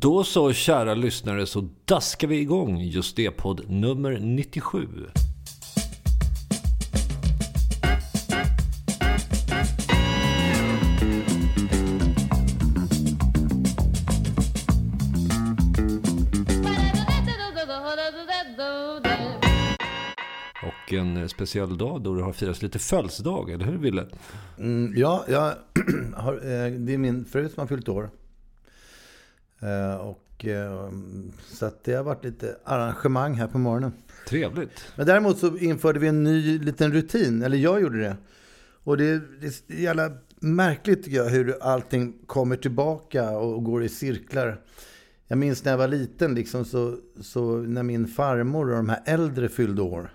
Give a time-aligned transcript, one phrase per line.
[0.00, 4.88] Då så, kära lyssnare, så daskar vi igång just det podd nummer 97.
[20.62, 24.06] Och en eh, speciell dag då det har firats lite födelsedag, eller hur Ville?
[24.58, 25.54] Mm, ja, jag
[26.16, 28.10] har, eh, det är min fru som har fyllt år.
[29.64, 30.90] Eh, och, eh,
[31.46, 33.92] så att det har varit lite arrangemang här på morgonen.
[34.28, 34.84] Trevligt.
[34.96, 38.16] Men däremot så införde vi en ny liten rutin, eller jag gjorde det.
[38.84, 43.88] Och det, det är jävla märkligt tycker jag hur allting kommer tillbaka och går i
[43.88, 44.60] cirklar.
[45.28, 49.02] Jag minns när jag var liten, liksom, så, så när min farmor och de här
[49.06, 50.10] äldre fyllde år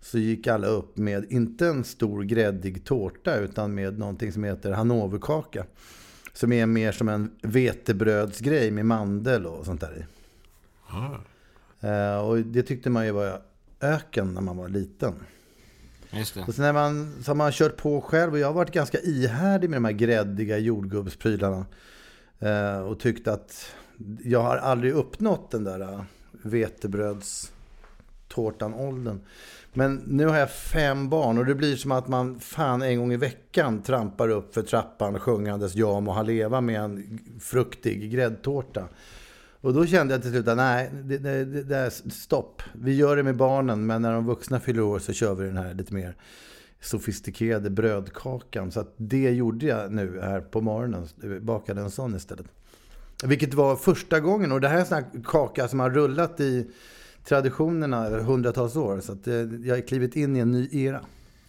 [0.00, 4.72] så gick alla upp med, inte en stor gräddig tårta, utan med någonting som heter
[4.72, 5.64] hannoverkaka.
[6.38, 10.04] Som är mer som en vetebrödsgrej med mandel och sånt där i.
[11.80, 13.42] Eh, och det tyckte man ju var
[13.80, 15.14] öken när man var liten.
[16.10, 16.40] Just det.
[16.40, 18.98] Och sen när man, så har man kört på själv och jag har varit ganska
[18.98, 21.66] ihärdig med de här gräddiga jordgubbsprylarna.
[22.38, 23.74] Eh, och tyckt att
[24.24, 26.02] jag har aldrig uppnått den där eh,
[26.42, 29.20] vetebrödstårtan-åldern.
[29.72, 33.12] Men nu har jag fem barn och det blir som att man fan en gång
[33.12, 38.88] i veckan trampar upp för trappan sjungandes Ja må han leva med en fruktig gräddtårta.
[39.60, 42.62] Och då kände jag till slut att nej, det, det, det, det är stopp.
[42.72, 45.56] Vi gör det med barnen men när de vuxna fyller år så kör vi den
[45.56, 46.16] här lite mer
[46.80, 48.72] sofistikerade brödkakan.
[48.72, 51.08] Så att det gjorde jag nu här på morgonen.
[51.40, 52.46] Bakade en sån istället.
[53.24, 54.52] Vilket var första gången.
[54.52, 56.70] Och det här är en sån här kaka som har rullat i
[57.28, 59.00] traditionerna över hundratals år.
[59.00, 61.00] Så att eh, jag har klivit in i en ny era.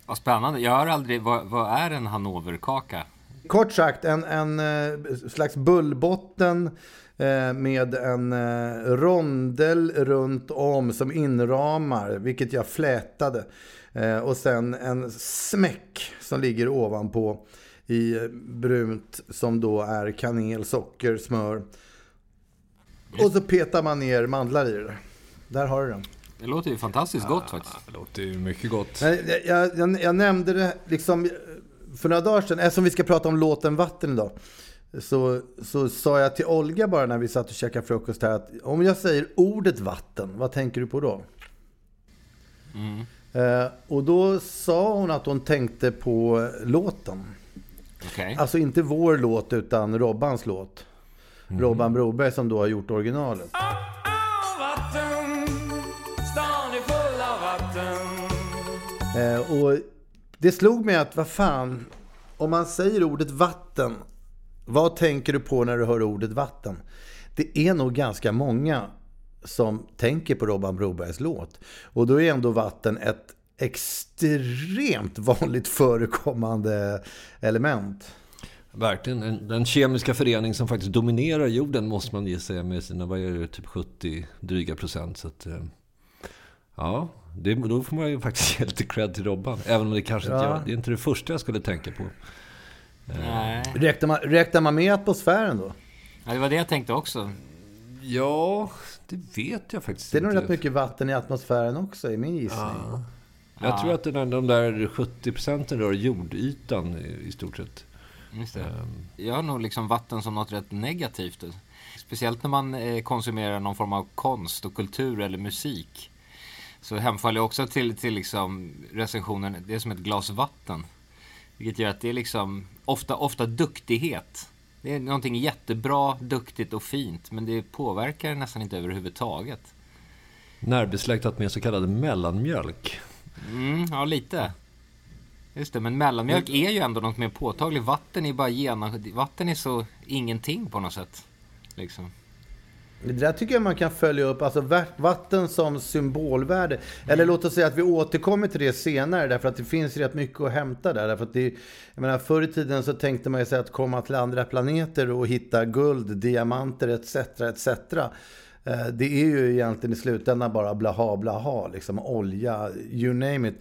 [0.06, 0.60] Vad spännande.
[0.60, 1.22] Jag har aldrig...
[1.22, 3.04] Vad, vad är en hannoverkaka?
[3.48, 6.68] Kort sagt, en, en eh, slags bullbotten
[7.18, 8.34] eh, med en
[8.98, 13.46] rondel runt om som inramar, vilket jag flätade.
[14.24, 17.48] Och sen en smäck som ligger ovanpå
[17.88, 21.64] i brunt som då är kanel, socker, smör.
[23.24, 24.96] Och så petar man ner mandlar i det.
[25.50, 26.04] Där har du den.
[26.40, 27.76] Det låter ju fantastiskt gott faktiskt.
[27.86, 29.00] Det låter ju mycket gott.
[29.02, 31.30] Nej, Jag, jag, jag nämnde det liksom
[31.98, 34.32] för några dagar sedan, eftersom vi ska prata om låten Vatten idag.
[35.00, 38.50] Så, så sa jag till Olga bara när vi satt och käkade frukost här att
[38.64, 41.22] om jag säger ordet vatten, vad tänker du på då?
[43.34, 47.24] Eh, och då sa hon att hon tänkte på låten.
[48.06, 48.36] Okej.
[48.40, 50.86] Alltså inte vår låt utan Robbans låt.
[51.48, 53.50] Robban Broberg som då har gjort originalet.
[53.54, 53.99] Eh,
[59.20, 59.78] Eh, och
[60.38, 61.86] det slog mig att vad fan,
[62.38, 63.96] om man säger ordet vatten,
[64.66, 66.82] vad tänker du på när du hör ordet vatten?
[67.36, 68.86] Det är nog ganska många
[69.44, 71.60] som tänker på Robban Brobergs låt.
[71.84, 77.04] Och då är ändå vatten ett extremt vanligt förekommande
[77.40, 78.16] element.
[78.72, 79.48] Verkligen.
[79.48, 83.32] Den kemiska förening som faktiskt dominerar jorden måste man ge sig med sina, vad är
[83.32, 85.18] det, typ 70 dryga procent.
[85.18, 85.64] Så att, eh,
[86.76, 89.60] ja, det, då får man ju faktiskt ge lite cred till Robban.
[89.66, 90.50] Även om det kanske inte Ja.
[90.56, 92.04] jag, det är inte det första jag skulle tänka på.
[93.06, 93.64] Nej.
[93.76, 95.74] Räknar man, räknar man med atmosfären då?
[96.26, 97.32] Ja, det var det jag tänkte också.
[98.02, 98.72] Ja,
[99.08, 100.42] Det vet jag faktiskt Det är nog inte.
[100.42, 102.60] rätt mycket vatten i atmosfären också, i min gissning.
[102.62, 103.02] Ja.
[103.62, 107.86] Jag tror att den där, de där 70 procenten rör jordytan i, i stort sett.
[108.32, 108.60] Just det.
[108.62, 111.46] Ehm, Jag har nog liksom vatten som något rätt negativt.
[111.98, 116.12] Speciellt när man eh, konsumerar någon form av konst och kultur eller musik.
[116.82, 120.86] Så hemfaller jag också till, till liksom recensionen, det är som ett glas vatten.
[121.58, 124.50] Vilket gör att det är liksom ofta, ofta duktighet.
[124.82, 127.32] Det är någonting jättebra, duktigt och fint.
[127.32, 129.74] Men det påverkar nästan inte överhuvudtaget.
[130.60, 133.00] närbesläktat med så kallad mellanmjölk.
[133.50, 134.54] Mm, ja, lite.
[135.54, 137.84] Just det, men mellanmjölk är ju ändå något mer påtagligt.
[137.84, 139.12] Vatten är bara genom...
[139.14, 141.26] Vatten är så ingenting på något sätt.
[141.76, 142.12] Liksom.
[143.04, 144.62] Det där tycker jag man kan följa upp, alltså
[144.98, 146.80] vatten som symbolvärde.
[147.08, 150.14] Eller låt oss säga att vi återkommer till det senare, därför att det finns rätt
[150.14, 151.08] mycket att hämta där.
[151.08, 151.54] Därför att det,
[151.96, 155.12] jag menar, förr i tiden så tänkte man ju sig att komma till andra planeter
[155.12, 157.16] och hitta guld, diamanter etc.
[157.16, 157.68] etc.
[158.64, 163.56] Eh, det är ju egentligen i slutändan bara blaha blaha, liksom olja, you name it.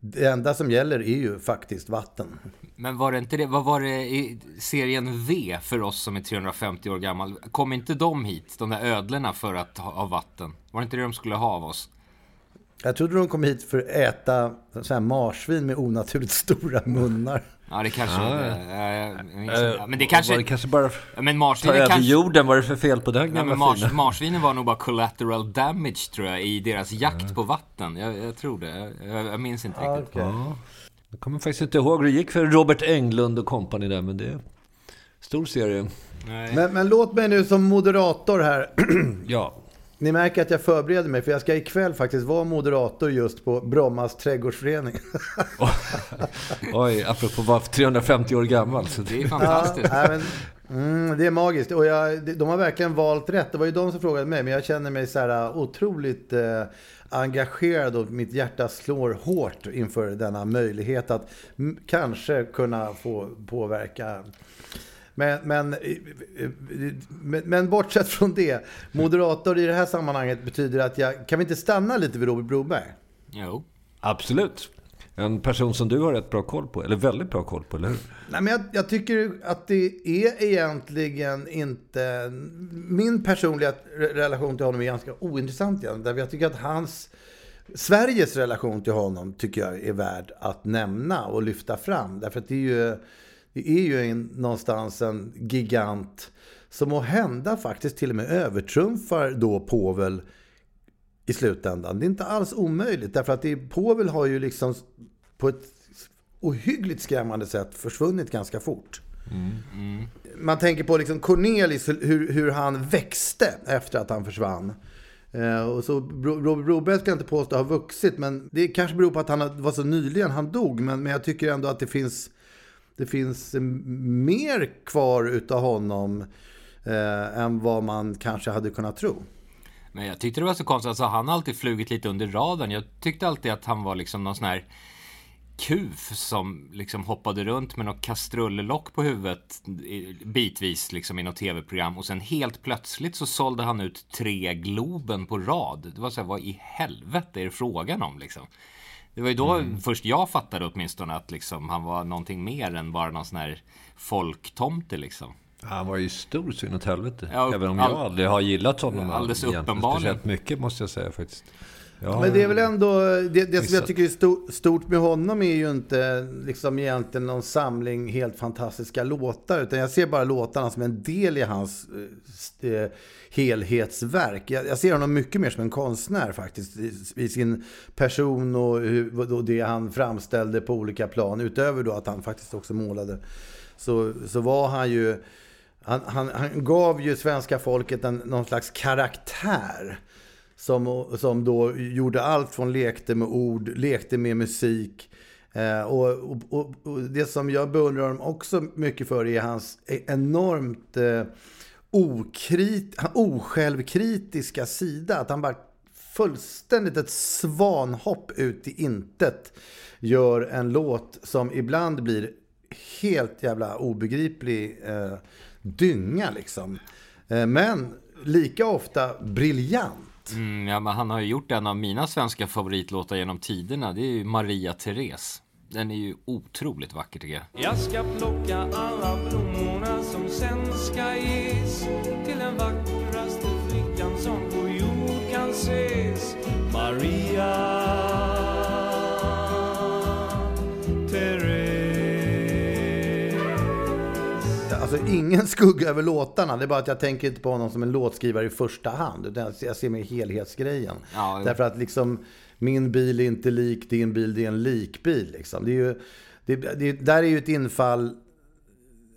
[0.00, 2.38] Det enda som gäller är ju faktiskt vatten.
[2.76, 6.20] Men var det inte det, vad var det i serien V för oss som är
[6.20, 7.34] 350 år gammal?
[7.50, 10.52] Kom inte de hit, de där ödlorna, för att ha, vatten?
[10.70, 11.88] Var det inte det de skulle ha av oss?
[12.82, 17.42] Jag trodde de kom hit för att äta så här marsvin med onaturligt stora munnar.
[17.70, 18.22] Ja, det kanske...
[18.22, 18.92] Ja, ja.
[18.92, 19.84] ja, inte.
[19.88, 20.32] men det kanske...
[20.32, 22.10] Var det kanske bara ja, men ta marsvinen över kanske...
[22.10, 22.46] jorden?
[22.46, 24.76] Vad är det för fel på den Nej, gamla men mars, marsvinen var nog bara
[24.76, 27.96] collateral damage tror jag i deras jakt på vatten.
[27.96, 28.92] Jag, jag tror det.
[29.04, 30.16] Jag, jag minns inte riktigt.
[30.16, 30.56] Ja.
[31.10, 34.16] Jag kommer faktiskt inte ihåg hur det gick för Robert Englund och kompani där, men
[34.16, 34.38] det är
[35.20, 35.86] stor serie.
[36.26, 36.54] Nej.
[36.54, 38.70] Men, men låt mig nu som moderator här
[39.26, 39.54] Ja,
[39.98, 43.60] Ni märker att jag förbereder mig för jag ska ikväll faktiskt vara moderator just på
[43.60, 44.94] Brommas trädgårdsförening.
[46.72, 48.86] oj, apropå att vara 350 år gammal.
[48.86, 49.88] Så Det är fantastiskt.
[49.92, 50.22] nej, men,
[51.06, 53.52] mm, det är magiskt och jag, de har verkligen valt rätt.
[53.52, 56.62] Det var ju de som frågade mig men jag känner mig så här otroligt eh,
[57.08, 61.28] engagerad och mitt hjärta slår hårt inför denna möjlighet att
[61.58, 64.24] m- kanske kunna få påverka
[65.18, 65.76] men, men,
[67.08, 71.42] men, men bortsett från det, moderator i det här sammanhanget betyder att jag, kan vi
[71.42, 72.94] inte stanna lite vid Robert Broberg?
[73.30, 73.64] Jo.
[74.00, 74.70] absolut.
[75.18, 77.88] En person som du har rätt bra koll på, eller väldigt bra koll på, eller
[77.88, 77.98] hur?
[78.30, 82.30] Nej, men jag, jag tycker att det är egentligen inte...
[82.72, 86.02] Min personliga re- relation till honom är ganska ointressant igen.
[86.02, 87.08] Därför jag tycker att hans...
[87.74, 92.20] Sveriges relation till honom tycker jag är värd att nämna och lyfta fram.
[92.20, 92.96] Därför att det är ju,
[93.56, 96.32] det är ju en, någonstans en gigant
[96.70, 100.22] som må hända faktiskt till och med övertrumfar då Povel
[101.26, 101.98] i slutändan.
[101.98, 103.14] Det är inte alls omöjligt.
[103.14, 104.74] Därför att det, Povel har ju liksom
[105.38, 105.62] på ett
[106.40, 109.00] ohyggligt skrämmande sätt försvunnit ganska fort.
[110.36, 114.72] Man tänker på liksom Cornelis, hur, hur han växte efter att han försvann.
[115.32, 118.96] Eh, och så Bro- Robert Broberg ska jag inte påstå har vuxit, men det kanske
[118.96, 120.80] beror på att han var så nyligen han dog.
[120.80, 122.30] Men, men jag tycker ändå att det finns,
[122.96, 126.24] det finns mer kvar utav honom
[126.84, 129.22] eh, än vad man kanske hade kunnat tro.
[129.92, 132.70] Men jag tyckte det var så konstigt, alltså han har alltid flugit lite under radarn.
[132.70, 134.64] Jag tyckte alltid att han var liksom någon sån här
[135.56, 139.62] kuf som liksom hoppade runt med något kastrullock på huvudet
[140.24, 145.26] bitvis liksom i något tv-program och sen helt plötsligt så sålde han ut tre Globen
[145.26, 145.92] på rad.
[145.94, 148.46] Det var så här, vad i helvete är det frågan om liksom?
[149.16, 152.92] Det var ju då först jag fattade åtminstone att liksom han var någonting mer än
[152.92, 153.62] bara någon sån här
[153.96, 155.32] folktomte liksom.
[155.62, 157.28] Han var ju stor så inåt helvete.
[157.32, 159.92] Ja, Även om all- jag aldrig har gillat honom Alldeles uppenbarligen.
[160.00, 161.44] speciellt mycket måste jag säga faktiskt.
[162.00, 163.00] Ja, Men det är väl ändå,
[163.30, 167.26] det, det som jag tycker är sto, stort med honom är ju inte liksom egentligen
[167.26, 169.60] någon samling helt fantastiska låtar.
[169.60, 171.86] Utan jag ser bara låtarna som en del i hans
[172.60, 172.90] eh, eh,
[173.30, 174.50] helhetsverk.
[174.50, 176.76] Jag, jag ser honom mycket mer som en konstnär faktiskt.
[176.76, 181.40] I, i sin person och, hur, och det han framställde på olika plan.
[181.40, 183.18] Utöver då att han faktiskt också målade.
[183.76, 185.16] Så, så var han ju...
[185.82, 190.00] Han, han, han gav ju svenska folket en, någon slags karaktär.
[190.56, 195.10] Som, som då gjorde allt från lekte med ord, lekte med musik.
[195.52, 199.78] Eh, och, och, och, och det som jag beundrar honom också mycket för är hans
[199.86, 201.22] enormt eh,
[201.90, 205.18] okrit, osjälvkritiska sida.
[205.18, 205.56] Att han bara
[206.16, 209.52] fullständigt ett svanhopp ut i intet
[210.00, 212.30] gör en låt som ibland blir
[213.00, 215.18] helt jävla obegriplig eh,
[215.62, 216.78] dynga liksom.
[217.28, 217.94] Eh, men
[218.24, 219.92] lika ofta briljant.
[220.32, 223.92] Mm, ja, men han har ju gjort en av mina svenska favoritlåtar genom tiderna.
[223.92, 225.42] Det är ju Maria Therese.
[225.68, 227.64] Den är ju otroligt vacker tycker jag.
[227.64, 231.88] Jag ska plocka alla blommorna som sen ska ges
[244.92, 246.56] Alltså ingen skugga över låtarna.
[246.56, 249.26] Det är bara att jag tänker inte på honom som en låtskrivare i första hand.
[249.26, 250.96] Utan jag ser med helhetsgrejen.
[251.14, 251.42] Ja.
[251.44, 252.24] Därför att liksom,
[252.58, 255.32] min bil är inte lik din bil, det är en likbil.
[255.32, 255.64] Liksom.
[255.64, 256.00] Det är ju,
[256.44, 258.16] det, det, där är ju ett infall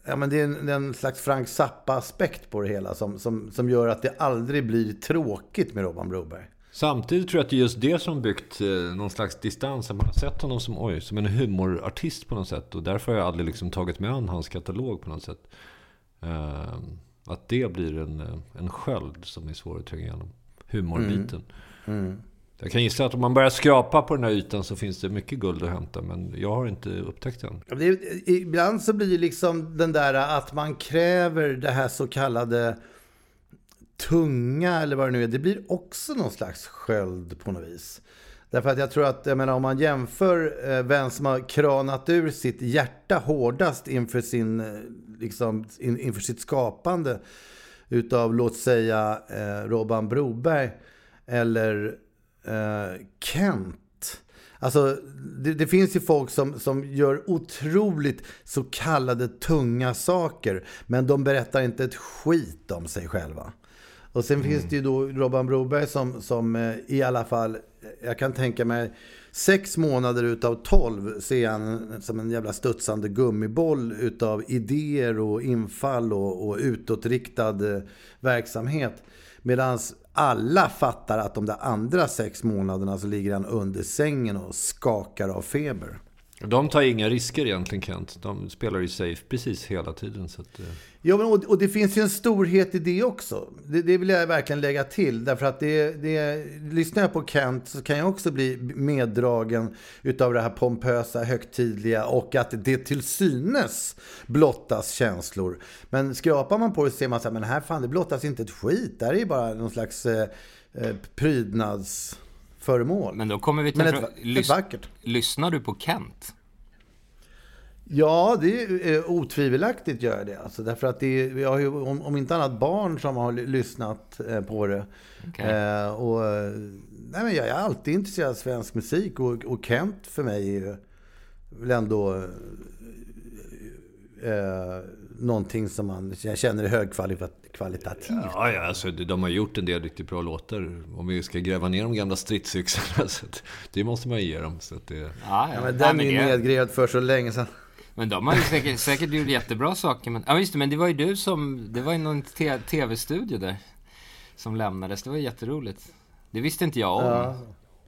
[0.06, 3.70] Ja, men det är en, en slags Frank Zappa-aspekt på det hela som, som, som
[3.70, 6.46] gör att det aldrig blir tråkigt med Robban Broberg.
[6.72, 9.90] Samtidigt tror jag att det är just det som byggt eh, någon slags distans.
[9.90, 12.76] Man har sett honom som, oj, som en humorartist på något sätt.
[12.76, 15.48] Och därför har jag aldrig liksom tagit mig an hans katalog på något sätt.
[16.22, 16.74] Eh,
[17.26, 18.28] att det blir en, eh,
[18.60, 20.30] en sköld som är svår att tränga igenom.
[20.68, 21.42] Humorbiten.
[22.62, 25.10] Jag kan gissa att om man börjar skrapa på den här ytan så finns det
[25.10, 26.02] mycket guld att hämta.
[26.02, 27.44] Men jag har inte upptäckt
[27.84, 32.78] är- ibland så blir det liksom den där att man kräver det här så kallade
[34.08, 35.28] tunga eller vad det nu är.
[35.28, 38.02] Det blir också någon slags sköld på något vis.
[38.50, 42.10] Därför att jag tror att, jag menar om man jämför eh, vem som har kranat
[42.10, 44.80] ur sitt hjärta hårdast inför, sin, eh,
[45.20, 47.20] liksom, in, inför sitt skapande
[47.90, 50.72] utav, låt säga, eh, Robban Broberg
[51.26, 51.96] eller
[52.46, 54.22] eh, Kent.
[54.60, 54.98] Alltså,
[55.38, 61.24] det, det finns ju folk som, som gör otroligt så kallade tunga saker, men de
[61.24, 63.54] berättar inte ett skit om sig själva.
[64.12, 67.58] Och sen finns det ju då Robban Broberg som, som eh, i alla fall,
[68.04, 68.94] jag kan tänka mig,
[69.32, 76.14] sex månader utav tolv ser han som en jävla studsande gummiboll utav idéer och infall
[76.14, 77.82] och, och utåtriktad eh,
[78.20, 79.04] verksamhet.
[79.42, 79.80] Medan
[80.14, 85.30] alla fattar att de där andra sex månaderna så ligger han under sängen och skakar
[85.30, 86.00] av feber.
[86.40, 88.18] De tar inga risker egentligen Kent.
[88.22, 90.30] De spelar ju safe precis hela tiden.
[90.30, 90.66] Så att, eh,
[91.02, 93.48] Ja, men, och, och det finns ju en storhet i det också.
[93.66, 95.26] Det, det vill jag verkligen lägga till.
[95.26, 100.34] Därför att det, det, lyssnar jag på Kent så kan jag också bli meddragen utav
[100.34, 103.96] det här pompösa, högtidliga och att det till synes
[104.28, 105.60] blottas känslor.
[105.90, 108.26] Men skrapar man på det så ser man så här, men här fan det blottas
[108.26, 109.00] inte ett skit.
[109.00, 110.30] Där är ju bara någon slags eh,
[110.74, 110.96] eh,
[112.70, 113.16] prydnadsföremål.
[113.16, 113.84] Men då kommer vi till...
[113.84, 114.90] Men ett, ett Lys- vackert.
[115.02, 116.36] Lyssnar du på Kent?
[117.92, 120.40] Ja, det är eh, otvivelaktigt gör jag det.
[120.40, 123.32] Alltså, därför att det är, vi har ju om, om inte annat barn som har
[123.32, 124.86] ly- lyssnat eh, på det.
[125.30, 125.46] Okej.
[125.46, 126.22] Eh, och,
[127.12, 130.60] nej, men jag är alltid intresserad av svensk musik och, och Kent för mig är
[130.60, 130.76] ju
[131.50, 132.24] väl ändå eh,
[134.32, 134.84] eh,
[135.20, 137.39] någonting som man jag känner är högkvalitativt.
[138.34, 140.84] Ja, ja alltså, de har gjort en del riktigt bra låtar.
[140.98, 143.08] Om vi ska gräva ner de gamla stridsyxorna.
[143.10, 144.60] Så att, det måste man ge dem.
[144.60, 145.62] Så att det, Ja, Ja, ja.
[145.62, 147.46] men Ja, den men är ju nedgrävd för så länge sedan.
[147.96, 150.12] Men de har ju säkert, säkert gjort jättebra saker.
[150.12, 151.68] Men, ja, just det, men det var ju du som...
[151.74, 153.56] Det var ju någon te- tv-studio där.
[154.36, 155.04] Som lämnades.
[155.04, 155.94] Det var jätteroligt.
[156.32, 157.04] Det visste inte jag om.
[157.06, 157.38] Ja.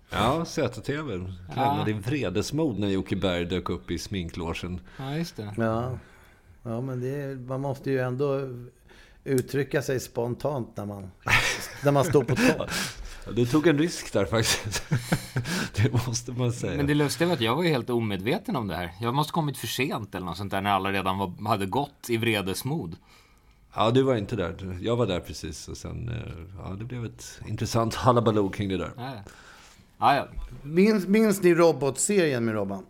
[0.09, 1.11] ja, ZTV
[1.55, 4.81] lämnade i vredesmod när Jocke Berg dök upp i sminklogen.
[4.97, 5.53] Ja, just det.
[5.57, 5.97] Ja,
[6.63, 8.49] ja men det man måste ju ändå
[9.23, 11.11] uttrycka sig spontant när man,
[11.83, 12.69] när man står på topp.
[13.35, 14.83] Du tog en risk där faktiskt.
[15.75, 16.77] det måste man säga.
[16.77, 18.91] Men det lustiga var att jag var ju helt omedveten om det här.
[19.01, 22.09] Jag måste kommit för sent eller något sånt där när alla redan var, hade gått
[22.09, 22.95] i vredesmod.
[23.75, 24.77] Ja, du var inte där.
[24.81, 25.67] Jag var där precis.
[25.67, 28.91] Och sen, eh, ja, det blev ett intressant halabaloo kring det där.
[28.97, 29.13] Ja,
[29.99, 30.15] ja.
[30.15, 30.27] ja.
[30.63, 32.85] Minns, minns ni robotserien med Robban?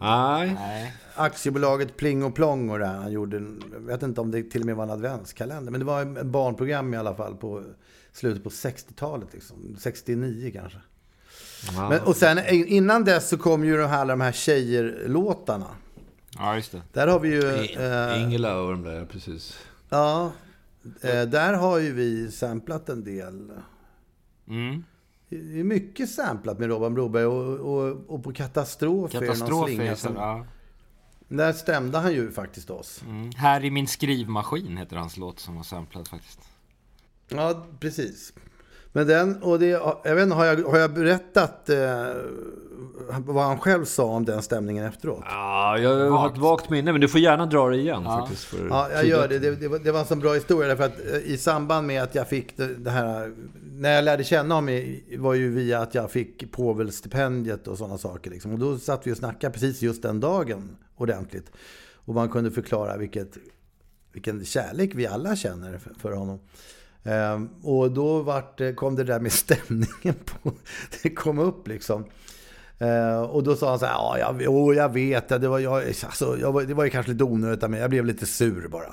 [0.00, 0.54] Nej.
[0.54, 0.94] Nej.
[1.14, 2.96] Aktiebolaget Pling och Plong och det här.
[2.96, 3.36] Han gjorde,
[3.72, 5.70] jag vet inte om det till och med var en adventskalender.
[5.72, 7.64] Men det var ett barnprogram i alla fall på
[8.12, 9.28] slutet på 60-talet.
[9.32, 9.76] Liksom.
[9.78, 10.78] 69 kanske.
[11.76, 11.88] Ja.
[11.88, 15.66] Men, och sen innan dess så kom ju de här, alla de här tjejer-låtarna.
[16.38, 16.82] ja, just det.
[16.92, 17.48] Där har vi ju...
[17.84, 19.58] Eh, Ingela och de där, precis.
[19.88, 20.32] Ja,
[21.00, 23.50] eh, där har ju vi samplat en del.
[24.48, 24.84] Mm.
[25.28, 29.34] Det är mycket samplat med Robban Broberg och, och, och på Katastrof, är det någon
[29.36, 30.46] Katastrof slinga ja.
[31.28, 33.02] Där stämde han ju faktiskt oss.
[33.06, 33.30] mm.
[33.36, 36.40] Här i min skrivmaskin heter hans låt som var samplad faktiskt.
[37.28, 38.32] Ja, precis.
[38.92, 39.66] Men den, och det,
[40.04, 42.06] jag vet inte, har jag, har jag berättat eh,
[43.08, 45.22] vad han själv sa om den stämningen efteråt?
[45.24, 48.44] Ja, jag har ett vagt minne, men du får gärna dra det igen faktiskt.
[48.44, 49.38] För Ja, jag gör det.
[49.38, 52.02] Det, det, var, det var en så bra historia därför att eh, i samband med
[52.02, 53.32] att jag fick det, det här,
[53.78, 58.30] när jag lärde känna honom var ju via att jag fick Povelstipendiet och sådana saker.
[58.30, 58.52] Liksom.
[58.52, 61.52] Och då satt vi och snackade precis just den dagen ordentligt.
[61.94, 63.38] Och man kunde förklara vilket,
[64.12, 66.40] vilken kärlek vi alla känner för, för honom.
[67.02, 70.52] Ehm, och då vart, kom det där med stämningen på,
[71.02, 72.04] det kom upp liksom.
[72.78, 75.86] Ehm, och då sa han så här, ja, jag, oh, jag vet, det var, jag,
[75.86, 78.92] alltså, jag det var ju kanske lite onödigt, men jag blev lite sur bara.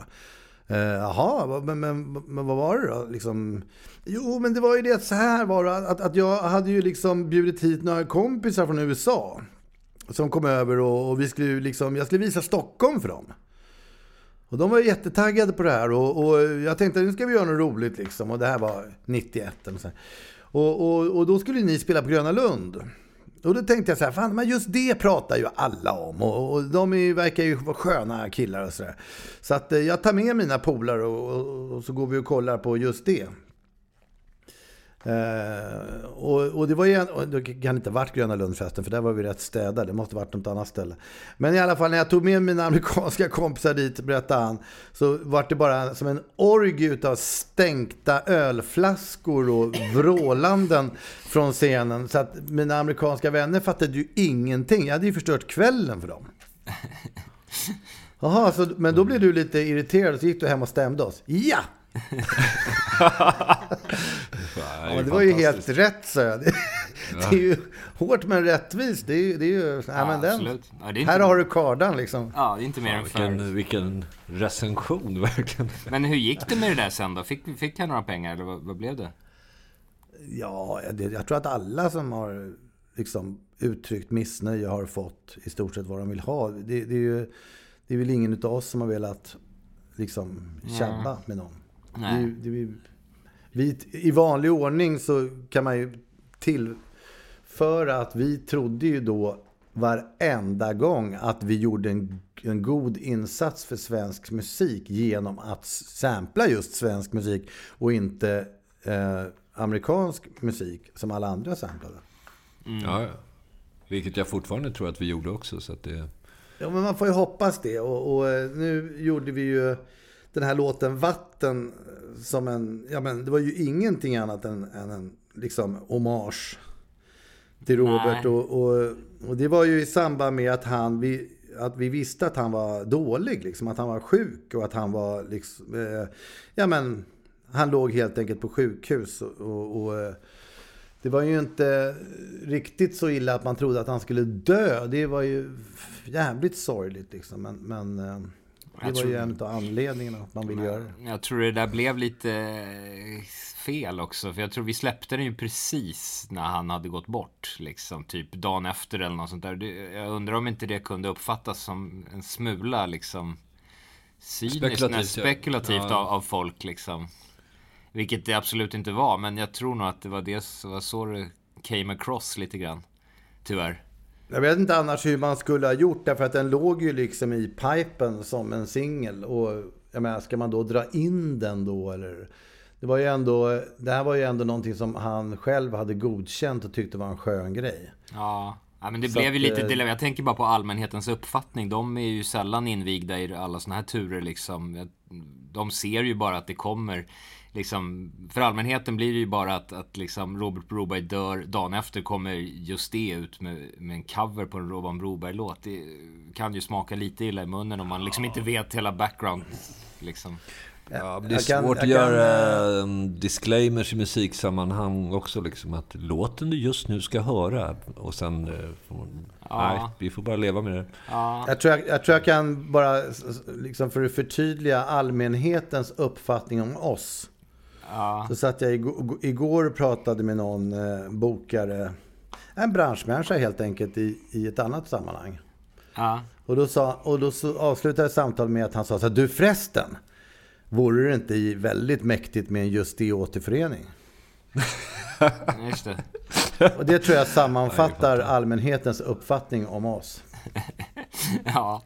[0.68, 3.08] Eh, jaha, men, men, men vad var det då?
[3.10, 3.62] Liksom,
[4.06, 6.82] jo, men det var ju det, så här var det, att, att jag hade ju
[6.82, 9.42] liksom bjudit hit några kompisar från USA.
[10.10, 13.26] Som kom över och, och vi skulle ju liksom, jag skulle visa Stockholm för dem.
[14.50, 17.46] Och de var jättetaggade på det här och, och jag tänkte nu ska vi göra
[17.46, 18.32] något roligt liksom.
[18.32, 19.90] Och det här var 91 eller så.
[20.40, 22.84] Och, och, och då skulle ni spela på Gröna Lund.
[23.46, 26.22] Och då tänkte jag så här, fan men just det pratar ju alla om.
[26.22, 28.96] Och, och de är, verkar ju vara sköna killar och sådär.
[29.42, 32.26] Så att eh, jag tar med mina polare och, och, och så går vi och
[32.26, 33.28] kollar på just det.
[35.06, 38.92] Eh, och, och det var ju en, det kan inte ha varit Gröna Lundfesten för
[38.92, 39.86] där var vi rätt städade.
[39.86, 40.96] Det måste ha varit något annat ställe.
[41.38, 44.58] Men i alla fall när jag tog med mina amerikanska kompisar dit, berättade han,
[44.94, 50.92] så var det bara som en orgie utav stänkta ölflaskor och vrålanden
[51.26, 52.08] från scenen.
[52.08, 54.86] Så att mina amerikanska vänner fattade ju ingenting.
[54.86, 56.28] Jag hade ju förstört kvällen för dem.
[58.20, 61.24] Jaha, men då blev du lite irriterad och så gick du hem och stämde oss.
[61.26, 61.60] Ja!
[64.58, 66.40] Ja, men det var ju helt rätt så jag.
[67.12, 67.58] Det, det är ju
[67.98, 69.08] hårt men rättvist.
[69.08, 69.38] Det är ju...
[69.38, 70.72] Det är ju ja, men den, absolut.
[70.80, 72.32] Ja, det är inte- här har du kardan liksom.
[72.36, 73.30] Ja, det är inte mer än fair.
[73.30, 75.70] Vilken, vilken recension verkligen.
[75.90, 77.24] Men hur gick det med det där sen då?
[77.24, 79.12] Fick, fick han några pengar eller vad, vad blev det?
[80.30, 82.54] Ja, det, jag tror att alla som har
[82.96, 86.50] liksom uttryckt missnöje har fått i stort sett vad de vill ha.
[86.50, 87.32] Det, det är ju
[87.88, 89.36] det är väl ingen utav oss som har velat
[89.96, 90.50] liksom
[90.80, 91.56] tjabba med någon.
[91.96, 92.74] Det, ju- det, ju-
[93.52, 95.94] vi, I vanlig ordning så kan man ju
[96.40, 103.66] tillföra att vi trodde ju då varenda gång att vi gjorde en, en god insats
[103.66, 108.48] för svensk musik genom att sampla just svensk musik och inte
[108.84, 109.24] eh,
[109.54, 111.96] amerikansk musik som alla andra samplade.
[112.84, 113.10] Ja, ja.
[113.88, 115.62] Vilket jag fortfarande tror att vi gjorde också.
[115.62, 116.08] Så att det...
[116.60, 117.80] Ja, men man får ju hoppas det.
[117.80, 119.76] Och, och eh, nu gjorde vi ju
[120.36, 121.72] den här låten Vatten
[122.24, 122.88] som en...
[122.90, 126.60] Ja, men det var ju ingenting annat än, än en liksom hommage
[127.66, 128.24] till Robert.
[128.24, 128.28] Nej.
[128.28, 128.96] Och, och,
[129.28, 131.00] och det var ju i samband med att han...
[131.00, 134.74] Vi, att vi visste att han var dålig, liksom, att han var sjuk och att
[134.74, 135.74] han var liksom...
[135.74, 136.08] Eh,
[136.56, 137.06] ja, men
[137.52, 139.22] han låg helt enkelt på sjukhus.
[139.22, 140.14] Och, och, och eh,
[141.02, 141.96] det var ju inte
[142.44, 144.88] riktigt så illa att man trodde att han skulle dö.
[144.88, 145.58] Det var ju
[146.06, 147.42] jävligt sorgligt liksom.
[147.42, 148.22] Men, men eh,
[148.80, 150.94] det Jag var tror- ju en av anledningarna att man ville göra det.
[151.04, 153.24] Jag tror det där blev lite eh,
[153.66, 154.34] fel också.
[154.34, 157.56] För jag tror vi släppte den ju precis när han hade gått bort.
[157.60, 159.64] Liksom typ dagen efter eller något sånt där.
[159.94, 163.38] Jag undrar om inte det kunde uppfattas som en smula liksom
[164.20, 165.96] cyniskt, Spekulativt, spekulativt, ja.
[165.96, 167.08] av, av folk liksom.
[167.92, 169.18] Vilket det absolut inte var.
[169.18, 171.30] Men jag tror nog att det var det det var så det
[171.62, 172.84] came across lite grann.
[173.44, 173.84] Tyvärr.
[174.28, 177.34] Jag vet inte annars hur man skulle ha gjort därför att den låg ju liksom
[177.34, 179.24] i pipen som en singel.
[179.24, 182.30] Och jag menar, ska man då dra in den då eller?
[182.80, 186.66] Det var ju ändå, det här var ju ändå någonting som han själv hade godkänt
[186.66, 187.92] och tyckte var en skön grej.
[188.14, 189.90] Ja, ja men det Så blev ju lite eh, dilemma.
[189.90, 191.70] Jag tänker bara på allmänhetens uppfattning.
[191.70, 194.90] De är ju sällan invigda i alla såna här turer liksom.
[195.52, 197.08] De ser ju bara att det kommer
[197.56, 198.12] liksom.
[198.34, 201.44] För allmänheten blir det ju bara att, att liksom Robert Broberg dör.
[201.48, 205.64] Dagen efter kommer just det ut med, med en cover på en Robban Broberg-låt.
[205.64, 205.84] Det
[206.34, 209.44] kan ju smaka lite illa i munnen om man liksom inte vet hela background.
[210.00, 210.38] Liksom.
[210.90, 215.42] Ja, det är Jag kan- svårt att kan, göra um, disclaimers i musiksammanhang också.
[215.42, 217.76] Liksom, att låten du just nu ska höra.
[217.96, 218.48] Och sen...
[218.48, 219.08] eh, får,
[219.50, 220.86] Nej, vi får bara leva med det.
[221.48, 223.02] Jag tror jag, jag tror jag kan bara,
[223.48, 227.30] liksom för att förtydliga allmänhetens uppfattning om oss.
[227.92, 228.74] Ja, Så satt jag
[229.22, 231.92] igår, och pratade med någon eh, bokare,
[232.56, 235.40] en branschmänniska helt enkelt i, i ett annat sammanhang.
[235.96, 236.22] ja.
[236.46, 239.28] Och då, sa, och då så avslutade samtalet med att han sa så här, du
[239.28, 239.98] förresten,
[240.70, 243.86] vore det inte väldigt mäktigt med en just det återförening?
[245.70, 246.76] just det.
[246.78, 250.24] Och det tror jag sammanfattar allmänhetens uppfattning om oss.
[251.46, 251.84] Ja.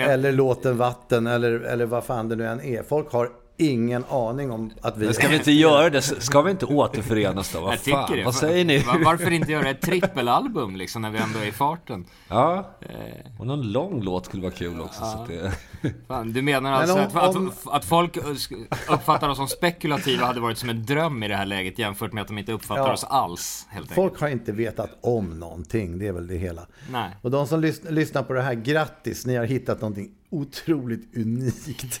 [0.00, 2.82] Eller låten Vatten, eller, eller vad fan det nu än är.
[2.82, 3.30] Folk har
[3.70, 5.04] ingen aning om att vi...
[5.04, 6.02] Men ska vi inte göra det?
[6.02, 7.60] Ska vi inte återförenas då?
[7.60, 8.10] Vad fan?
[8.16, 8.24] det.
[8.24, 8.78] Vad säger ni?
[8.78, 12.04] Va- Varför inte göra ett trippelalbum liksom när vi ändå är i farten?
[12.28, 12.70] Ja,
[13.38, 15.00] och någon lång låt skulle vara kul också.
[15.00, 15.52] Så att det...
[16.08, 18.16] Fan, du menar alltså om- att, att, om- att folk
[18.88, 22.22] uppfattar oss som spekulativa hade varit som en dröm i det här läget jämfört med
[22.22, 22.92] att de inte uppfattar Ja.
[22.92, 23.94] oss alls, helt enkelt.
[23.94, 26.66] Folk har inte vetat om någonting, det är väl det hela.
[26.90, 27.10] Nej.
[27.22, 32.00] Och de som lys- lyssnar på det här, grattis, ni har hittat någonting otroligt unikt.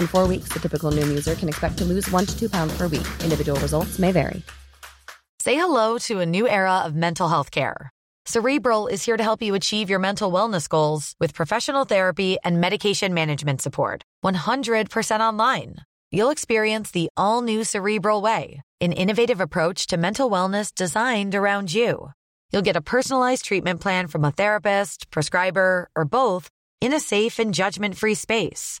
[0.00, 2.74] In four weeks, the typical Noom user can expect to lose one to two pounds
[2.76, 3.06] per week.
[3.22, 4.42] Individual results may vary.
[5.40, 7.90] Say hello to a new era of mental health care.
[8.24, 12.60] Cerebral is here to help you achieve your mental wellness goals with professional therapy and
[12.60, 14.02] medication management support.
[14.24, 15.76] 100% online.
[16.10, 21.74] You'll experience the all new Cerebral Way, an innovative approach to mental wellness designed around
[21.74, 22.12] you.
[22.52, 26.48] You'll get a personalized treatment plan from a therapist, prescriber, or both
[26.80, 28.80] in a safe and judgment free space.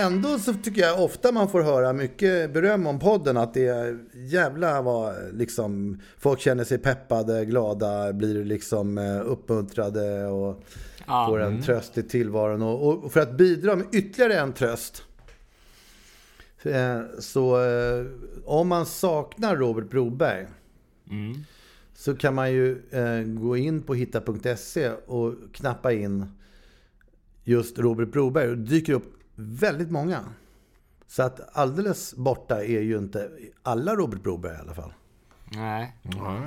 [0.00, 3.36] Ändå så tycker jag ofta man får höra mycket beröm om podden.
[3.36, 10.26] Att det är jävla vad liksom folk känner sig peppade, glada, blir liksom eh, uppmuntrade
[10.26, 10.62] och
[11.06, 11.26] Ja.
[11.28, 12.62] får en tröst i tillvaron.
[12.62, 15.02] Och, och för att bidra med ytterligare en tröst.
[16.62, 18.04] eh, Så eh,
[18.44, 20.46] om man saknar Robert Broberg
[21.94, 22.82] så kan man ju
[23.40, 26.26] gå in på hitta.se och knappa in
[27.44, 28.48] just Robert Broberg.
[28.50, 30.24] Och dyker upp väldigt många.
[31.06, 33.30] Så att alldeles borta är ju inte
[33.62, 34.92] alla Robert Broberg i alla fall.
[35.52, 35.96] Nej.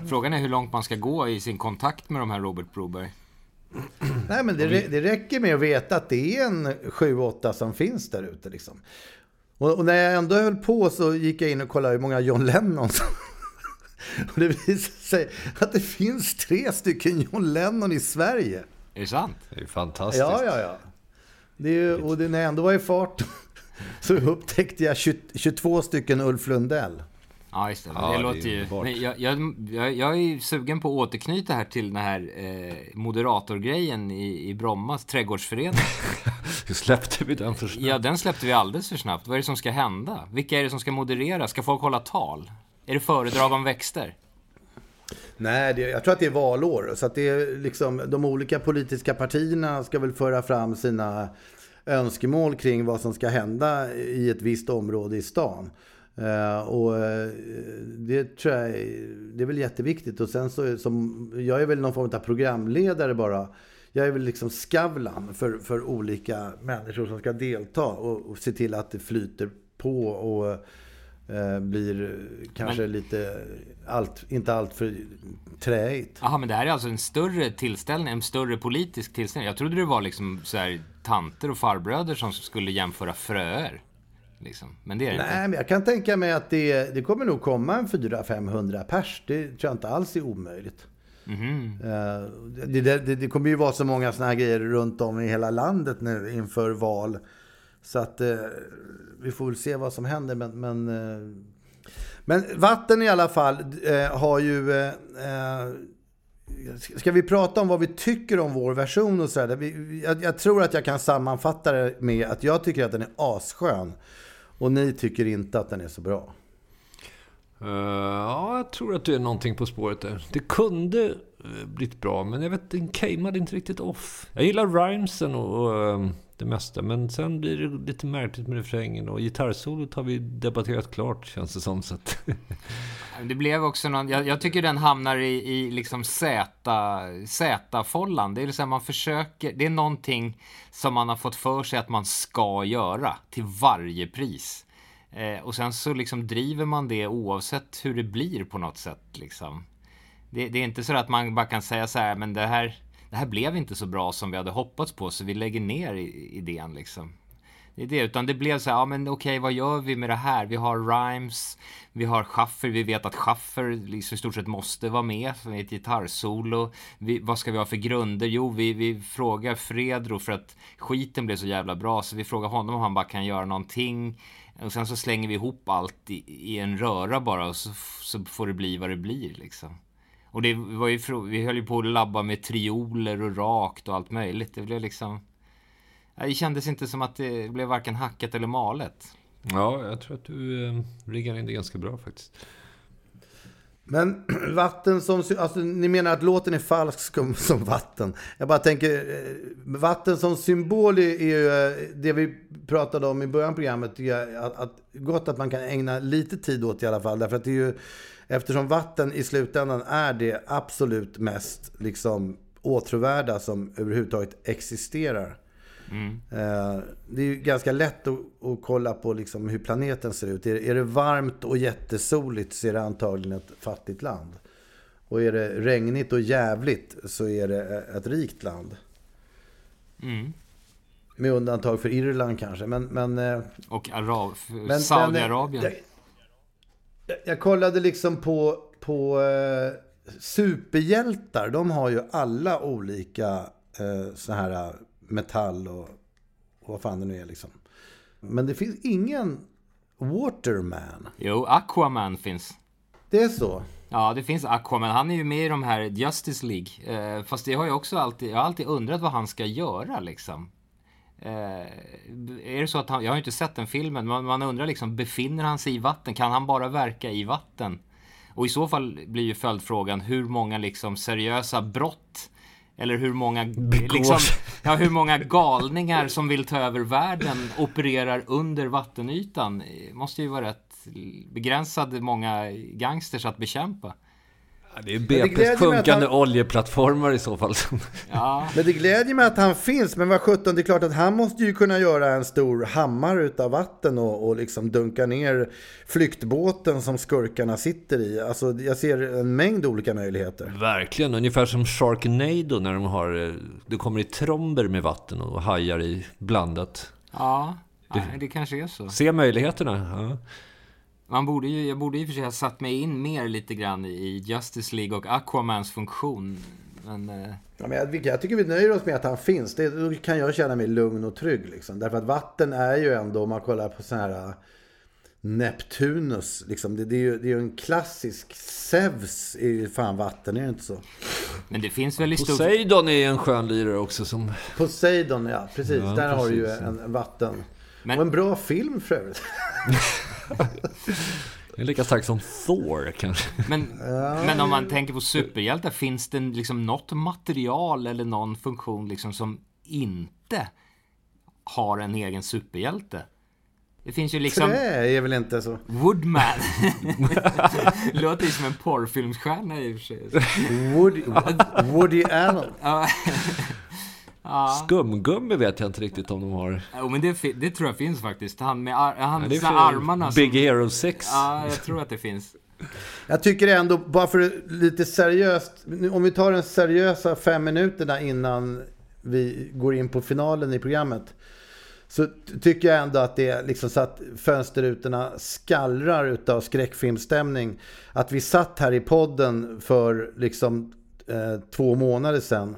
[0.10, 3.14] Frågan är hur långt man ska gå i sin kontakt med de här Robert Broberg.
[4.30, 8.10] Nej, men det, det räcker med att veta att det är en 7-8 som finns
[8.10, 8.50] där ute.
[8.50, 8.82] Liksom.
[9.58, 12.20] Och, och när jag ändå höll på så gick jag in och kollade hur många
[12.20, 13.08] John Lennon som...
[14.34, 18.64] och det visade sig att det finns tre stycken John Lennon i Sverige.
[18.94, 19.38] Är det sant?
[19.50, 20.20] Det är fantastiskt.
[20.20, 20.78] Ja, ja, ja.
[21.64, 23.22] Det är ju, och det, när jag ändå var i fart
[24.00, 27.04] så upptäckte jag 20, 22 stycken Ulf Lundell.
[27.52, 27.92] Ja, just det.
[27.96, 28.68] Ja, det det låter ju...
[28.84, 32.32] Men jag, jag, jag, jag är ju sugen på att återknyta här till den här
[32.36, 35.80] eh, moderatorgrejen i, i Brommas trädgårdsförening.
[36.68, 37.88] Hur släppte vi den för snabbt?
[37.88, 39.28] Ja, den släppte vi alldeles för snabbt.
[39.28, 40.28] Vad är det som ska hända?
[40.32, 41.48] Vilka är det som ska moderera?
[41.48, 42.52] Ska folk hålla tal?
[42.86, 44.16] Är det föredrag om växter?
[45.44, 46.92] Nej, det, jag tror att det är valår.
[46.96, 51.30] Så att det är liksom, de olika politiska partierna ska väl föra fram sina
[51.86, 55.70] önskemål kring vad som ska hända i ett visst område i stan.
[56.20, 57.02] Uh, och uh,
[57.98, 60.20] det tror jag är- det är väl jätteviktigt.
[60.20, 63.48] Och sen så, som, jag är väl någon form av programledare bara.
[63.92, 68.52] Jag är väl liksom skavlan för, för olika människor som ska delta och, och se
[68.52, 70.66] till att det flyter på och
[71.62, 72.20] blir
[72.56, 73.42] kanske lite,
[73.88, 74.96] allt, inte allt för
[75.60, 76.18] träigt.
[76.22, 79.48] Jaha, men det här är alltså en större tillställning, en större politisk tillställning.
[79.48, 83.82] Jag trodde det var liksom så här tanter och farbröder som skulle jämföra fröer.
[84.40, 84.76] Liksom.
[84.84, 85.48] Men det är det Nej, inte.
[85.48, 89.24] men jag kan tänka mig att det, det kommer nog komma en 400-500 pers.
[89.28, 90.88] Det tror jag inte alls är omöjligt.
[91.28, 92.30] Eh,
[92.68, 95.50] Det, det, det kommer ju vara så många såna här grejer runt om i hela
[95.50, 97.18] landet nu inför val.
[97.84, 98.36] Så att eh,
[99.20, 100.36] vi får väl se vad som händer.
[100.36, 101.44] Men, men, eh,
[102.26, 104.72] men vatten i alla fall eh, har ju...
[104.72, 105.74] Eh, eh
[106.98, 109.64] Ska vi prata om vad vi tycker om vår version och sådär?
[110.04, 113.10] Jag, jag tror att jag kan sammanfatta det med att jag tycker att den är
[113.16, 113.94] asskön.
[114.58, 116.34] Och ni tycker inte att den är så bra.
[117.62, 120.28] Uh, ja, jag tror att du är någonting på spåret där.
[120.32, 121.10] Det kunde
[121.46, 124.30] uh, blivit bra, men jag vet, den cameade inte riktigt off.
[124.34, 126.10] Jag gillar rhymesen och, och eh,
[126.44, 129.10] det mesta, men sen blir det lite märkligt med refrängen.
[129.10, 131.82] Och gitarrsolot har vi debatterat klart, känns det som.
[131.82, 132.24] Så att,
[133.24, 138.34] Det blev också någon, jag, jag tycker den hamnar i, i liksom Z-follan.
[138.34, 140.38] Det är liksom man försöker, det är någonting
[140.72, 144.66] som man har fått för sig att man ska göra till varje pris.
[145.12, 149.04] Eh, och sen så liksom driver man det oavsett hur det blir på något sätt
[149.14, 149.64] liksom.
[150.30, 152.76] Det, det är inte så att man bara kan säga så här, men det här,
[153.14, 155.94] det här blev inte så bra som vi hade hoppats på, så vi lägger ner
[155.94, 157.14] idén liksom.
[157.76, 160.10] Det är det, utan det blev så här, ja men okej, vad gör vi med
[160.10, 160.46] det här?
[160.46, 161.58] Vi har Rhymes,
[161.92, 165.54] vi har Schaffer, vi vet att Schaffer liksom i stort sett måste vara med som
[165.54, 166.72] ett gitarrsolo.
[166.98, 168.28] Vi, vad ska vi ha för grunder?
[168.28, 172.50] Jo, vi, vi frågar Fredro för att skiten blev så jävla bra, så vi frågar
[172.50, 174.22] honom om han bara kan göra någonting.
[174.62, 177.70] Och sen så slänger vi ihop allt i, i en röra bara och så,
[178.02, 179.78] så får det bli vad det blir liksom.
[180.34, 183.96] Och det var ju, vi höll ju på att labba med trioler och rakt och
[183.96, 184.56] allt möjligt.
[184.56, 185.20] Det blev liksom...
[186.16, 189.18] Det kändes inte som att det blev varken hackat eller malet.
[189.42, 192.46] Ja, jag tror att du eh, riggar in det ganska bra faktiskt.
[193.84, 194.24] Men
[194.56, 195.24] vatten som...
[195.38, 198.14] Alltså, ni menar att låten är falsk som, som vatten.
[198.38, 202.36] Jag bara tänker, eh, vatten som symbol är ju eh, det vi
[202.68, 203.92] pratade om i början av programmet.
[204.40, 207.20] Att, att, gott att man kan ägna lite tid åt i alla fall.
[207.20, 207.74] Därför att det är ju...
[208.28, 215.38] Eftersom vatten i slutändan är det absolut mest liksom, åtråvärda som överhuvudtaget existerar.
[215.92, 216.22] Mm.
[217.10, 220.46] Det är ju ganska lätt att, att kolla på liksom hur planeten ser ut.
[220.46, 224.34] Är, det varmt och jättesoligt så är det antagligen ett fattigt land.
[225.08, 228.78] Och är det regnigt och jävligt så är det ett rikt land.
[230.02, 230.34] Mm.
[231.16, 232.66] Med undantag för Irland kanske.
[232.66, 234.32] Men, men, eh, och Arab,
[234.82, 235.74] Saudiarabien.
[237.06, 239.74] Jag, jag, kollade liksom på, på eh,
[240.20, 241.50] superhjältar.
[241.50, 243.30] De har ju alla olika
[243.80, 245.90] eh, så här metall och,
[246.60, 247.50] och vad fan det nu är liksom.
[248.20, 249.40] Men det finns ingen
[249.98, 251.10] Waterman.
[251.18, 252.54] Jo, Aquaman finns.
[253.10, 253.64] Det är så?
[253.90, 254.92] Ja, det finns Aquaman.
[254.92, 256.94] Han är ju med i de här Justice League.
[257.18, 260.00] Eh, fast det har jag också alltid, jag har alltid undrat vad han ska göra
[260.00, 260.52] liksom.
[261.26, 261.66] Eh,
[262.46, 264.96] är det så att han, jag har inte sett den filmen, men man undrar liksom,
[264.96, 266.14] befinner han sig i vatten?
[266.14, 267.80] Kan han bara verka i vatten?
[268.36, 272.30] Och i så fall blir ju följdfrågan, hur många liksom seriösa brott
[272.78, 273.44] eller hur många,
[273.94, 274.18] liksom,
[274.64, 279.60] ja, hur många galningar som vill ta över världen opererar under vattenytan.
[279.60, 280.88] Det måste ju vara rätt
[281.32, 283.94] begränsade många gangsters att bekämpa.
[284.76, 286.16] Ja, det är BP's sjunkande han...
[286.16, 287.54] oljeplattformar i så fall.
[288.12, 288.48] Ja.
[288.56, 289.98] Men det glädjer mig att han finns.
[289.98, 293.24] Men vad sjutton, det är klart att han måste ju kunna göra en stor hammare
[293.24, 295.50] utav vatten och, och liksom dunka ner
[295.88, 298.20] flyktbåten som skurkarna sitter i.
[298.20, 300.54] Alltså, jag ser en mängd olika möjligheter.
[300.60, 303.34] Verkligen, ungefär som Sharknado när de har, eh,
[303.66, 306.94] det kommer i tromber med vatten och hajar i blandat.
[307.12, 307.58] Ja,
[307.94, 308.90] det, det kanske är så.
[308.90, 309.88] Se möjligheterna.
[309.92, 310.18] Ja.
[311.14, 313.56] Man borde ju, jag borde i och för sig ha satt mig in mer lite
[313.56, 316.38] grann i Justice League och Aquamans funktion.
[316.86, 317.34] Men, eh...
[317.58, 319.56] ja, men jag, jag, tycker vi nöjer oss med att han finns.
[319.56, 321.50] Det, då kan jag känna mig lugn och trygg.
[321.50, 321.80] Liksom.
[321.80, 324.34] Därför att vatten är ju ändå, om man kollar på sådana här uh,
[325.22, 326.44] Neptunus.
[326.48, 326.76] Liksom.
[326.76, 330.42] Det, det, är ju, det är ju en klassisk Zeus är ju fan vatten, är
[330.42, 330.82] det inte så?
[331.50, 332.28] Men det finns väl i stort...
[332.30, 334.32] Poseidon är en skön lirare också som...
[334.58, 335.50] Poseidon, ja.
[335.56, 335.84] Precis.
[335.84, 336.24] Ja, Där precis.
[336.24, 337.44] har du ju en, en vatten.
[337.84, 337.98] Men...
[337.98, 339.22] Och en bra film för övrigt.
[341.56, 343.30] Det är lika stark som Thor kanske.
[343.50, 343.62] Men,
[344.26, 349.14] men om man tänker på superhjältar, finns det liksom något material eller någon funktion liksom
[349.14, 350.48] som inte
[351.44, 353.06] har en egen superhjälte?
[353.84, 354.50] Det finns ju liksom...
[354.50, 355.58] Trä är väl inte så?
[355.66, 356.40] Woodman.
[357.94, 360.10] Låter ju som en porrfilmsstjärna i och för sig.
[360.74, 361.04] Woody,
[361.64, 362.54] Woody Allen.
[364.24, 364.64] Ja.
[364.66, 366.62] Skumgummi vet jag inte riktigt om de har.
[366.78, 368.40] Jo men det, det tror jag finns faktiskt.
[368.40, 370.12] Han med ar han, ja, armarna.
[370.16, 370.40] Big som...
[370.40, 371.08] Hero 6.
[371.12, 372.36] Ja, jag tror att det finns.
[373.08, 375.52] Jag tycker ändå, bara för lite seriöst,
[375.92, 378.64] om vi tar de seriösa fem minuterna innan
[379.02, 381.14] vi går in på finalen i programmet.
[381.88, 382.08] Så
[382.42, 387.60] tycker jag ändå att det är liksom så att fönsterrutorna skallrar utav skräckfilmsstämning.
[387.94, 390.74] Att vi satt här i podden för liksom
[391.08, 392.56] eh, två månader sedan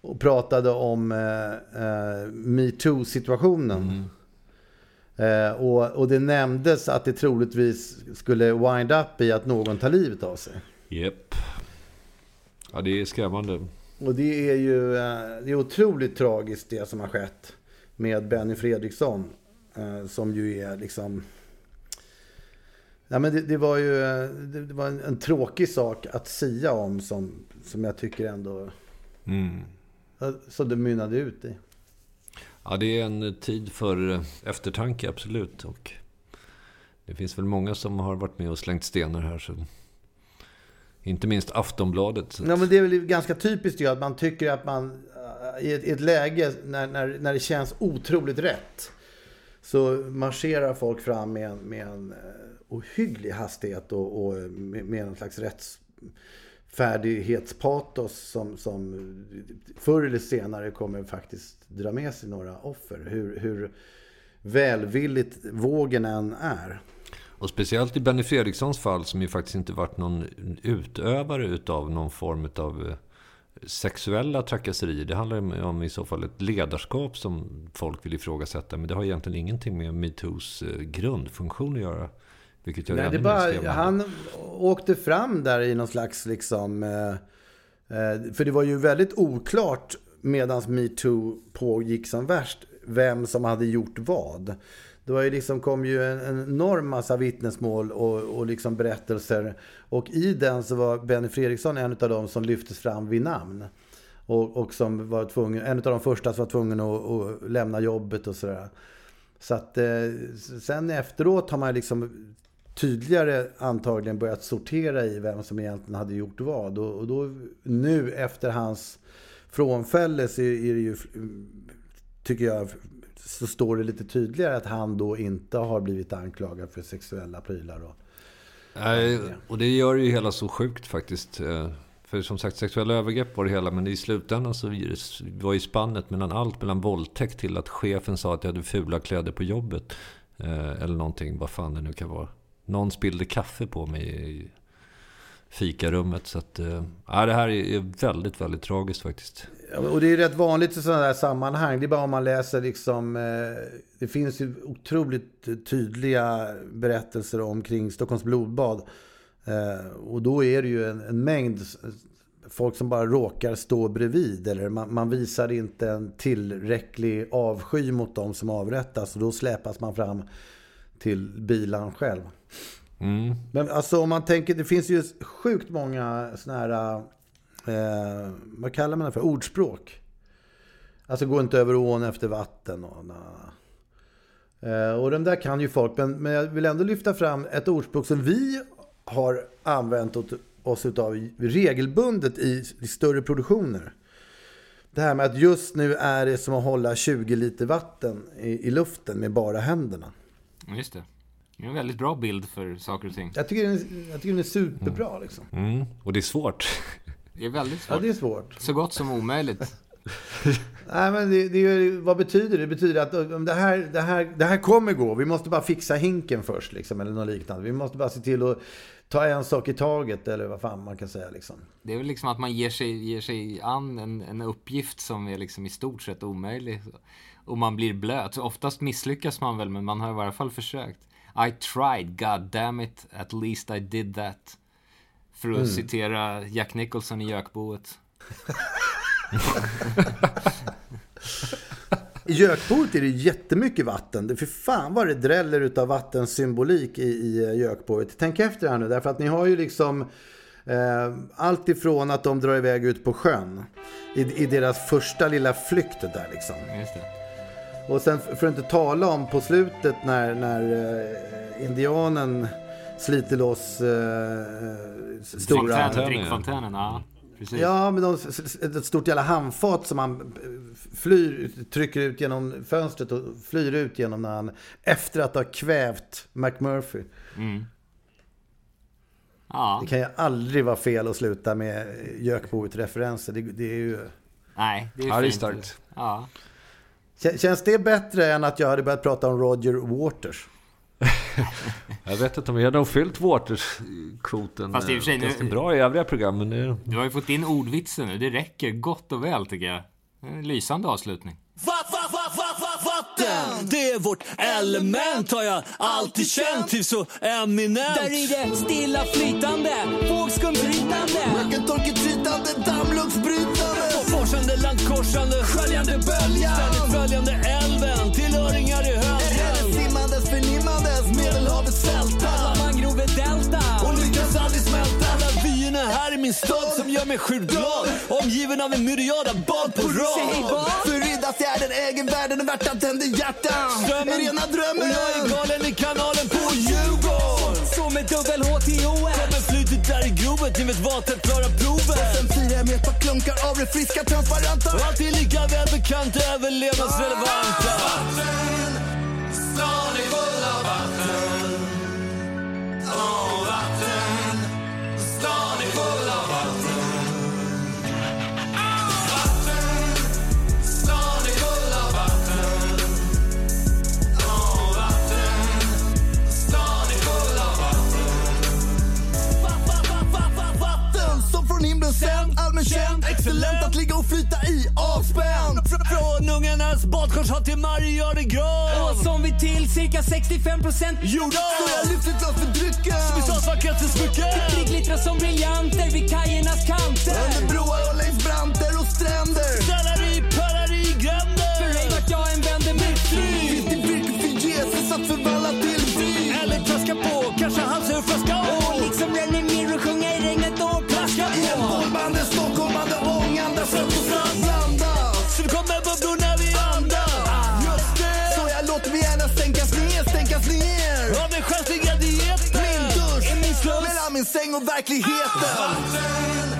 [0.00, 3.82] och pratade om eh, eh, metoo-situationen.
[3.82, 4.10] Mm.
[5.16, 9.90] Eh, och, och det nämndes att det troligtvis skulle wind up i att någon tar
[9.90, 10.52] livet av sig.
[10.88, 11.34] Yep.
[12.72, 13.66] Ja, det är skrämmande.
[13.98, 17.52] Och det är ju eh, det är otroligt tragiskt det som har skett
[17.96, 19.24] med Benny Fredriksson.
[19.74, 21.22] Eh, som ju är liksom...
[23.08, 26.72] Ja, men det, det var ju eh, det var en, en, tråkig sak att sia
[26.72, 27.32] om som,
[27.64, 28.70] som jag tycker ändå...
[29.24, 29.60] Mm.
[30.48, 31.56] Som det mynnade ut i.
[32.64, 35.64] Ja, det är en tid för eftertanke, absolut.
[35.64, 35.92] Och
[37.06, 39.38] det finns väl många som har varit med och slängt stenar här.
[39.38, 39.54] Så
[41.02, 42.32] inte minst Aftonbladet.
[42.32, 42.44] Så.
[42.46, 45.02] Ja, men det är väl ganska typiskt ju att man tycker att man
[45.60, 48.92] i ett, i ett läge när, när, när det känns otroligt rätt
[49.62, 52.18] så marscherar folk fram med, med en eh,
[52.68, 55.78] ohygglig hastighet och, och med, med en slags rätts
[56.72, 59.24] färdighetspatos som, som
[59.76, 63.06] förr eller senare kommer faktiskt dra med sig några offer.
[63.10, 63.70] Hur, hur,
[64.42, 66.80] välvilligt vågen än är.
[67.16, 70.24] Och speciellt i Benny Fredrikssons fall som ju faktiskt inte varit någon
[70.62, 72.96] utövare utav någon form av eh,
[73.66, 75.04] sexuella trakasserier.
[75.04, 78.76] Det handlar ju om i så fall ett ledarskap som folk vill ifrågasätta.
[78.76, 82.08] Men det har egentligen ingenting med metoos eh, grundfunktion att göra.
[82.64, 84.02] Vilket jag Nej, det bara, han
[84.58, 86.82] åkte fram där i någon slags liksom...
[86.82, 87.10] Eh,
[87.98, 93.66] eh, för det var ju väldigt oklart medan metoo pågick som värst vem som hade
[93.66, 94.54] gjort vad.
[95.04, 99.54] Det var ju liksom, kom ju en, en enorm massa vittnesmål och, och liksom berättelser.
[99.78, 103.64] Och i den så var Benny Fredriksson en av de som lyftes fram vid namn.
[104.26, 107.80] Och, och som var tvungen, en av de första som var tvungen att, att lämna
[107.80, 108.68] jobbet och sådär.
[109.40, 109.84] Så att eh,
[110.60, 112.26] sen efteråt har man liksom
[112.74, 116.78] tydligare antagligen börjat sortera i vem som egentligen hade gjort vad.
[116.78, 117.30] Och, och då
[117.62, 118.98] nu efter hans
[119.50, 120.96] frånfällelse är det ju,
[122.22, 122.68] tycker jag,
[123.16, 127.80] så står det lite tydligare att han då inte har blivit anklagad för sexuella prylar.
[127.84, 127.96] Och,
[128.74, 131.40] Nej, och det gör ju hela så sjukt faktiskt.
[131.40, 131.70] Eh,
[132.04, 134.68] för som sagt, sexuella övergrepp var det hela, men i slutändan så
[135.40, 139.00] var ju spannet mellan allt mellan våldtäkt till att chefen sa att jag hade fula
[139.00, 139.92] kläder på jobbet.
[140.36, 142.28] Eh, eller någonting, vad fan det nu kan vara.
[142.70, 144.50] Någon spillde kaffe på mig i
[145.48, 146.26] fikarummet.
[146.26, 149.46] Så att, äh, det här är väldigt, väldigt tragiskt faktiskt.
[149.92, 151.80] Och det är rätt vanligt i sådana här sammanhang.
[151.80, 153.16] Det är bara om man läser liksom...
[153.16, 153.22] Eh,
[153.98, 158.82] det finns ju otroligt tydliga berättelser omkring Stockholms blodbad.
[159.44, 161.60] Eh, och då är det ju en, en, mängd
[162.48, 164.48] folk som bara råkar stå bredvid.
[164.48, 169.14] Eller man, man, visar inte en tillräcklig avsky mot dem som avrättas.
[169.14, 170.22] Och då släpas man fram
[170.98, 172.22] till bilan själv.
[173.00, 173.34] Mm.
[173.52, 176.94] Men alltså om man tänker, det finns ju sjukt många sådana här,
[177.66, 180.00] eh, vad kallar man det för, ordspråk.
[181.06, 183.04] Alltså gå inte över ån efter vatten och
[184.68, 187.68] eh, Och de där kan ju folk, men, men jag vill ändå lyfta fram ett
[187.68, 188.62] ordspråk som vi
[189.04, 190.16] har använt
[190.62, 193.92] oss utav regelbundet i, i större produktioner.
[194.90, 198.48] Det här med att just nu är det som att hålla 20 liter vatten i,
[198.48, 200.12] i luften med bara händerna.
[200.76, 201.02] Just det.
[201.60, 203.32] Det är en väldigt bra bild för saker och ting.
[203.34, 205.22] Jag tycker den är, jag tycker den är superbra mm.
[205.22, 205.44] liksom.
[205.52, 205.84] Mm.
[206.02, 206.68] Och det är svårt.
[207.32, 207.96] Det är väldigt svårt.
[207.96, 208.54] Ja, det är svårt.
[208.58, 209.76] Så gott som omöjligt.
[210.92, 212.66] Nej, men det, det, vad betyder det?
[212.66, 215.14] Det betyder att om det, här, det, här, det här kommer gå.
[215.14, 217.64] Vi måste bara fixa hinken först, liksom, eller något liknande.
[217.64, 218.58] Vi måste bara se till att
[219.08, 221.30] ta en sak i taget, eller vad fan man kan säga.
[221.30, 221.56] Liksom.
[221.82, 225.28] Det är väl liksom att man ger sig, ger sig an en, en uppgift som
[225.28, 226.82] är liksom i stort sett omöjlig.
[227.44, 228.34] Och man blir blöt.
[228.34, 231.00] Så oftast misslyckas man väl, men man har i varje fall försökt.
[231.36, 234.56] I tried, god damn it, at least I did that.
[235.32, 235.68] För att mm.
[235.68, 237.98] citera Jack Nicholson i Gökboet.
[242.26, 244.36] I Gökboet är det jättemycket vatten.
[244.36, 248.18] För fan vad det dräller utav vattensymbolik i, i Gökboet.
[248.18, 250.00] Tänk efter här nu, därför att ni har ju liksom
[250.64, 253.64] eh, allt ifrån att de drar iväg ut på sjön
[254.16, 256.56] i, i deras första lilla flykt där liksom.
[256.78, 257.19] Just det.
[257.90, 260.62] Och sen för att inte tala om på slutet när, när
[261.60, 262.48] eh, indianen
[262.98, 265.92] sliter loss eh, stora...
[266.06, 267.02] Drickfontänen, ja.
[267.38, 267.60] Precis.
[267.60, 268.14] Ja, men de,
[268.78, 270.34] ett stort jävla handfat som han
[270.94, 274.50] flyr, trycker ut genom fönstret och flyr ut genom när han,
[274.82, 277.02] efter att ha kvävt McMurphy.
[277.36, 277.64] Mm.
[279.46, 279.78] Ja.
[279.82, 281.86] Det kan ju aldrig vara fel att sluta med
[282.20, 283.32] Jökboet-referenser.
[283.32, 283.98] Det, det, är ju...
[284.56, 285.22] Nej, det är ja, fint.
[285.22, 285.78] Det är starkt.
[285.94, 286.28] Ja.
[287.20, 290.48] Känns det bättre än att jag hade börjat prata om Roger Waters?
[292.04, 295.20] jag vet inte om jag har nog fyllt Waters-kvoten Fast i och för sig, eh,
[295.20, 296.38] ganska nu, bra i övriga program.
[296.38, 296.76] Men det...
[296.84, 298.18] Du har ju fått in ordvitsen nu.
[298.18, 299.82] Det räcker gott och väl tycker jag.
[300.22, 301.36] En lysande avslutning.
[302.84, 307.94] Vatten, det är vårt element har jag alltid känt till så eminent.
[307.96, 309.74] Där är det stilla flytande,
[310.10, 311.20] vågskumbrytande.
[311.36, 312.50] Rökentorket trytande,
[314.30, 316.54] Forsande, landkorsande, sköljande böljan.
[316.56, 319.56] Ständigt följande älven, tillhöringar i höljen.
[319.74, 322.28] Simmandes, förnimmandes, medelhavets sälta.
[322.28, 323.62] Alla mangrove delta.
[323.86, 325.06] Och lyckas aldrig smälta.
[325.12, 327.86] Alla vyerna här i min stad som gör mig sjukt glad.
[328.08, 330.70] Omgiven av en myriad av bad på rad.
[330.86, 333.70] För riddarfjärden, egen världen är värt att tänder hjärtan.
[333.84, 334.82] Strömmen, rena drömmen.
[334.82, 337.66] Och jag är galen i kanalen på Djurgården.
[337.76, 338.92] Så med dubbel HTO.
[339.18, 342.29] Kommer flytet där i grovet, ni vet vad, klara provet.
[342.74, 344.70] Ett par klunkar av det friska transparenta.
[344.86, 347.72] Alltid lika välbekanta, överlevnadsrelevanta.
[347.84, 348.72] Vatten,
[349.32, 351.52] stan är full av vatten.
[352.84, 354.19] Oh, vatten,
[377.20, 382.46] badkarshal till Mariaregras Och som vi till cirka 65% Gjorda Så jag lyfter glas för
[382.46, 383.26] drycken.
[383.26, 384.24] Som vackraste smycken
[384.56, 387.20] Vi glittrar som briljanter vid kajernas kanter.
[387.24, 389.89] Under broar och längs branter och stränder
[414.80, 416.59] verkligheten.